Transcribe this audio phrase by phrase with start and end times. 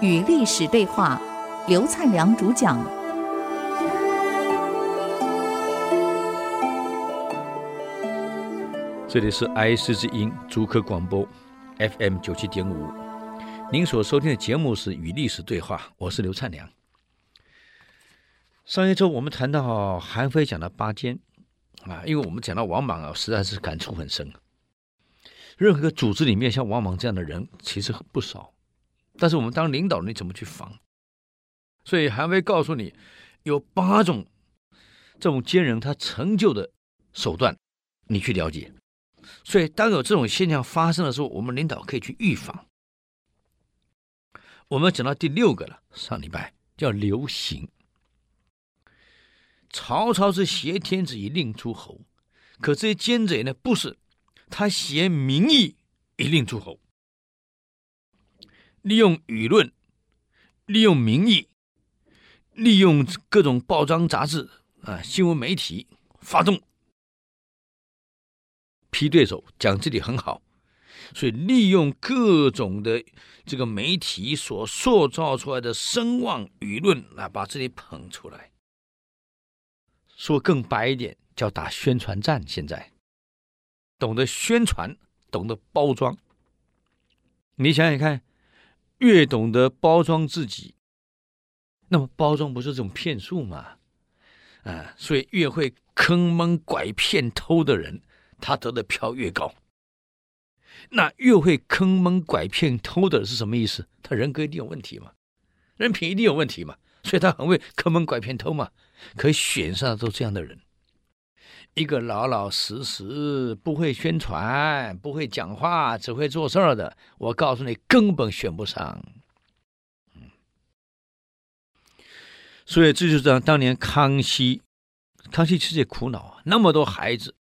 [0.00, 1.20] 与历史对话，
[1.66, 2.78] 刘灿良主讲。
[9.08, 11.26] 这里是 IC 之音主客广播
[11.78, 12.88] FM 九七点五，
[13.72, 16.68] 您所收听的节目是《与历史对话》，我是刘灿良。
[18.64, 21.18] 上一周我们谈到韩非讲的八奸
[21.84, 24.32] 啊，因为我们讲到王莽啊，实在是感触很深。
[25.58, 28.54] 任何组织里面像王莽这样的人其实不少，
[29.18, 30.78] 但是我们当领导，你怎么去防？
[31.84, 32.94] 所以韩非告诉你，
[33.42, 34.24] 有八种
[35.18, 36.70] 这种奸人他成就的
[37.12, 37.58] 手段，
[38.06, 38.72] 你去了解。
[39.42, 42.66] 所以当有这种现象发生的时候，我们领导可以去预防。
[44.68, 47.68] 我们讲到第六个了，上礼拜叫流刑。
[49.70, 52.00] 曹操是挟天子以令诸侯，
[52.60, 53.98] 可这些奸贼呢，不是，
[54.50, 55.76] 他挟民意
[56.16, 56.80] 以令诸侯，
[58.82, 59.72] 利用舆论，
[60.66, 61.48] 利用民意，
[62.52, 64.50] 利用各种报章杂志
[64.82, 65.86] 啊、新闻媒体
[66.20, 66.62] 发动
[68.90, 70.42] 批对手，讲自己很好，
[71.14, 73.04] 所以利用各种的
[73.44, 78.52] 这个媒体所塑造出来的声望舆论来把自己捧出来。
[80.16, 82.42] 说更白一点，叫打宣传战。
[82.46, 82.90] 现在
[83.98, 84.96] 懂得宣传，
[85.30, 86.16] 懂得包装。
[87.56, 88.22] 你想想看，
[88.98, 90.74] 越懂得包装自己，
[91.88, 93.78] 那么包装不是这种骗术吗？
[94.62, 98.02] 啊，所以越会坑蒙拐骗偷的人，
[98.40, 99.54] 他得的票越高。
[100.90, 103.88] 那越会坑蒙拐骗偷的是什么意思？
[104.02, 105.12] 他人格一定有问题嘛，
[105.76, 106.76] 人品一定有问题嘛。
[107.02, 108.70] 所以他很会坑蒙拐骗偷嘛，
[109.16, 110.60] 可选上都这样的人。
[111.74, 119.02] 一个老老实实、不会宣传、不会讲话、只会做事儿的，我告诉你，根本选不上。
[122.66, 124.62] 所以这就是当当年康熙，
[125.30, 127.34] 康熙其实也苦恼啊，那么多孩子，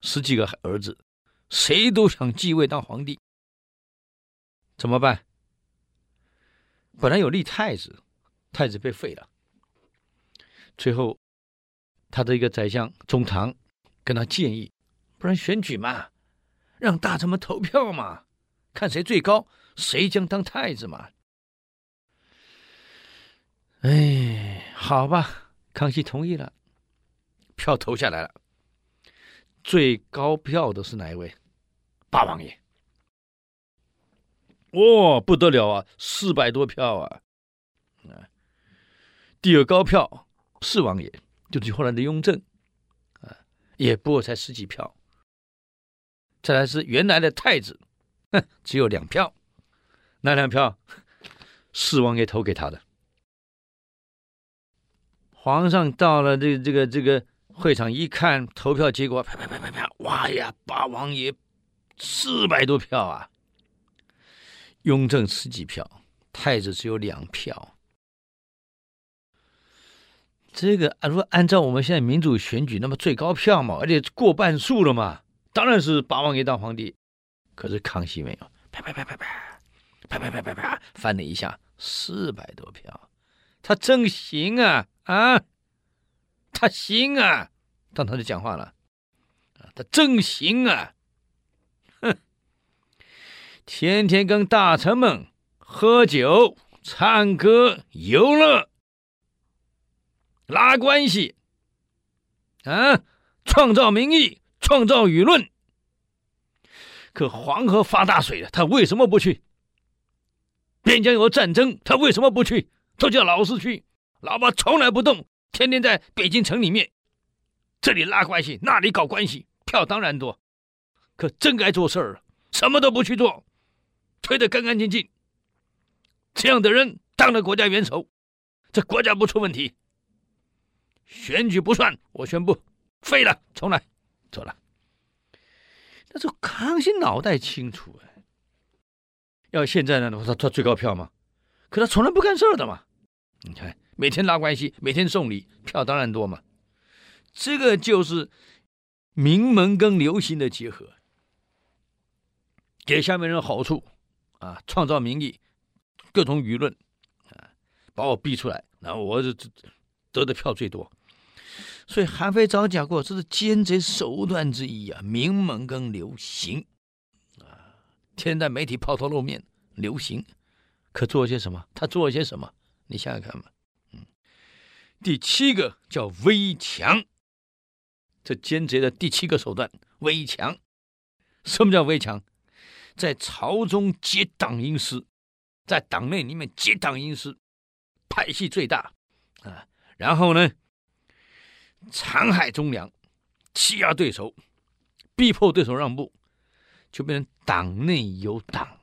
[0.00, 0.98] 十几个儿子，
[1.50, 3.18] 谁都想继位当皇帝，
[4.76, 5.24] 怎么办？
[6.98, 8.00] 本来有立太子。
[8.56, 9.28] 太子被废了，
[10.78, 11.18] 最后
[12.14, 13.52] 他的一个宰相中堂
[14.04, 14.70] 跟他建议，
[15.18, 16.10] 不然选举嘛，
[16.78, 18.26] 让大臣们投票嘛，
[18.72, 21.10] 看谁最高，谁将当太子嘛。
[23.80, 26.52] 哎，好吧，康熙同意了，
[27.56, 28.32] 票投下来了，
[29.64, 31.34] 最高票的是哪一位？
[32.10, 32.60] 八王爷。
[34.70, 34.80] 哇、
[35.16, 37.20] 哦，不得了啊，四百多票啊！
[39.42, 40.28] 第二高票，
[40.60, 41.12] 四王爷
[41.60, 42.42] 就是后来的雍正，
[43.20, 43.36] 啊，
[43.76, 44.96] 也不过才十几票。
[46.42, 47.80] 再来是原来的太子，
[48.32, 49.32] 哼，只有两票，
[50.22, 50.78] 那两票，
[51.72, 52.82] 四王爷投给他的。
[55.32, 61.34] 皇上到了这个、这个这个会场一看投票结果，啪啪啪啪啪，哇呀，八王爷
[61.96, 63.30] 四百多票啊，
[64.82, 67.73] 雍正十几票，太子只有两票。
[70.54, 75.22] 这个啊，如果按照我们现在民主选举，那么最高票嘛，而且过半数了嘛，
[75.52, 76.94] 当然是八王爷当皇帝。
[77.56, 79.26] 可是康熙没有，啪啪啪啪啪，
[80.08, 83.08] 啪啪啪啪啪，翻了一下，四百多票，
[83.62, 85.40] 他真行啊啊，
[86.52, 87.50] 他行啊，
[87.92, 88.74] 当他就讲话了，
[89.74, 90.94] 他真行啊，
[92.00, 92.16] 哼，
[93.66, 95.26] 天天跟大臣们
[95.58, 98.68] 喝酒、唱歌、游乐。
[100.46, 101.34] 拉关系，
[102.64, 103.02] 啊，
[103.44, 105.48] 创造民意，创造舆论。
[107.12, 109.42] 可黄河发大水了，他为什么不去？
[110.82, 112.68] 边疆有战争，他为什么不去？
[112.98, 113.84] 都叫老四去，
[114.20, 116.90] 老爸从来不动，天天在北京城里面，
[117.80, 120.38] 这里拉关系，那里搞关系，票当然多。
[121.16, 123.46] 可真该做事儿，什么都不去做，
[124.20, 125.08] 推得干干净净。
[126.34, 128.08] 这样的人当了国家元首，
[128.72, 129.74] 这国家不出问题。
[131.06, 132.62] 选举不算，我宣布
[133.02, 133.82] 废了，重来，
[134.30, 134.56] 走了。
[136.10, 138.22] 那这康熙脑袋清楚哎，
[139.50, 141.10] 要现在呢，他他最高票嘛，
[141.68, 142.84] 可他从来不干事的嘛。
[143.42, 146.42] 你看，每天拉关系，每天送礼，票当然多嘛。
[147.32, 148.30] 这个就是
[149.12, 150.94] 名门跟流行的结合，
[152.86, 153.84] 给下面人好处
[154.38, 155.40] 啊，创造民意，
[156.12, 156.74] 各种舆论
[157.30, 157.50] 啊，
[157.94, 159.32] 把我逼出来，然后我就
[160.14, 160.90] 得的票最多。
[161.86, 166.64] 所以韩非早讲过，这是奸贼手段之一啊，名门跟流行
[167.40, 167.76] 啊，
[168.16, 169.44] 天在媒体抛头露面，
[169.74, 170.24] 流行。
[170.92, 171.66] 可做了些什么？
[171.74, 172.54] 他做了些什么？
[172.86, 173.52] 你想想看吧。
[173.92, 174.06] 嗯，
[175.02, 177.04] 第七个叫威强，
[178.22, 180.56] 这奸贼的第七个手段，威强。
[181.44, 182.22] 什么叫威强？
[182.96, 185.04] 在朝中结党营私，
[185.66, 187.36] 在党内里面结党营私，
[188.08, 188.92] 派系最大
[189.42, 189.66] 啊。
[189.96, 190.50] 然后呢，
[191.90, 192.90] 残害忠良，
[193.52, 194.34] 欺压对手，
[195.14, 196.12] 逼迫对手让步，
[196.90, 198.80] 就变成党内有党，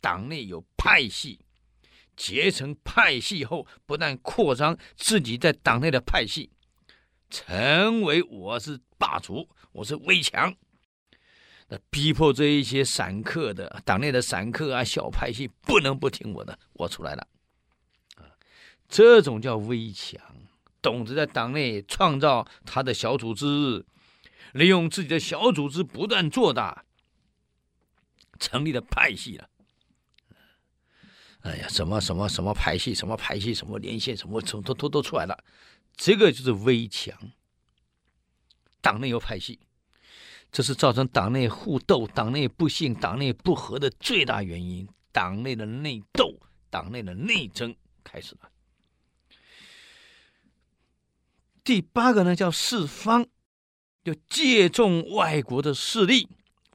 [0.00, 1.40] 党内有派系，
[2.16, 6.50] 结成派系后，不但扩张自己在党内的派系，
[7.28, 10.54] 成为我是霸主，我是威强。
[11.68, 17.28] 那逼迫这一些散客的党内的散客啊，小派系不能不听我的，我出来了，
[18.88, 20.20] 这种叫威强，
[20.80, 23.84] 懂得在党内创造他的小组织，
[24.52, 26.84] 利用自己的小组织不断做大，
[28.38, 29.48] 成立了派系了。
[31.40, 35.44] 哎呀，什么什么什么派系，什么派系，什么连线，什么从都都都出来了，
[35.96, 37.16] 这个就是威强。
[38.80, 39.60] 党内有派系。
[40.50, 44.88] 这是造成党内互斗、党内不幸、党内不和的最大原因。
[45.12, 48.50] 党内的内斗、党内的内争开始了。
[51.68, 53.26] 第八个呢，叫四方，
[54.02, 56.26] 就借重外国的势力、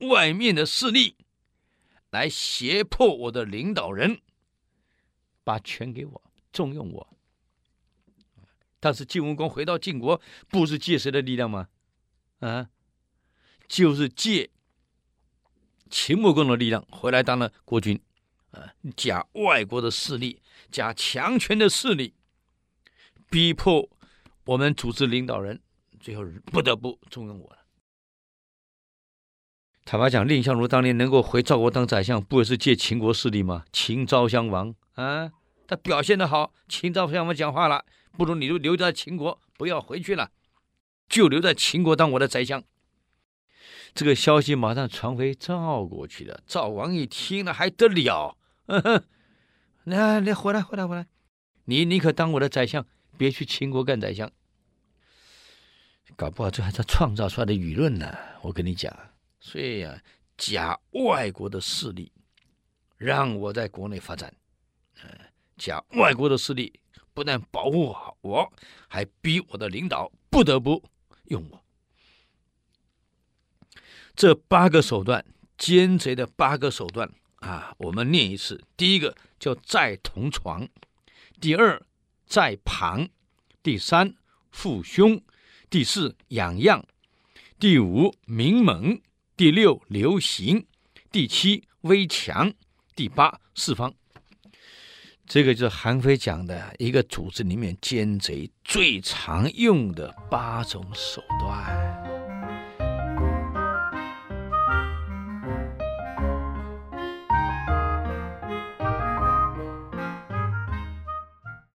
[0.01, 1.18] 外面的势力，
[2.12, 4.22] 来胁迫我的领导人
[5.44, 7.18] 把权给我、重用我。
[8.80, 11.69] 但是晋文公回到晋国，不是借谁的力量吗？
[12.42, 12.69] 啊？
[13.68, 14.51] 就是借
[15.90, 18.00] 秦穆公的力量回来当了国君，
[18.51, 22.13] 啊，假外国的势力，假强权的势力，
[23.31, 23.90] 逼迫
[24.45, 25.62] 我们组织领导人，
[26.00, 27.60] 最后不得不重用我了。
[29.86, 33.66] 坦白讲，蔺相如当年能够回赵国当宰相，不也是借秦国势力吗？
[33.72, 35.31] 秦昭襄王啊，
[35.68, 37.86] 他表现得好，秦昭襄王讲话了，
[38.18, 40.31] 不如你就留在秦国，不要回去了，
[41.07, 42.63] 就留在秦国当我的宰相。
[43.94, 46.42] 这个消息马上传回赵国去了。
[46.48, 48.38] 赵王一听了还得了？
[48.68, 49.04] 嗯哼，
[49.84, 51.07] 那你回来，回来，回来！
[51.66, 52.86] 你你可当我的宰相，
[53.18, 54.31] 别去秦国干宰相。
[56.15, 58.15] 搞不好这还是创造出来的舆论呢。
[58.42, 58.95] 我跟你讲，
[59.39, 60.04] 所以呀、啊，
[60.38, 62.12] 假外国的势力
[62.98, 64.33] 让我在国内发展，
[65.04, 65.10] 嗯，
[65.57, 66.80] 假外国的势力
[67.13, 68.54] 不但保护好我，
[68.88, 70.83] 还逼我的领导不得不
[71.25, 71.63] 用我。
[74.16, 75.25] 这八个手段，
[75.57, 80.68] 奸贼的八个手段啊，我们念一次：第一个叫再同床，
[81.42, 81.81] 第二
[82.33, 83.07] 在旁，
[83.62, 84.15] 第三
[84.50, 85.21] 父兄，
[85.69, 86.83] 第四养样，
[87.59, 89.00] 第五明猛，
[89.38, 90.65] 第六流行，
[91.12, 92.51] 第七威强，
[92.95, 93.94] 第八四方。
[95.27, 102.02] 这个就是韩非讲的一个组织里面奸贼最常用的八种手段。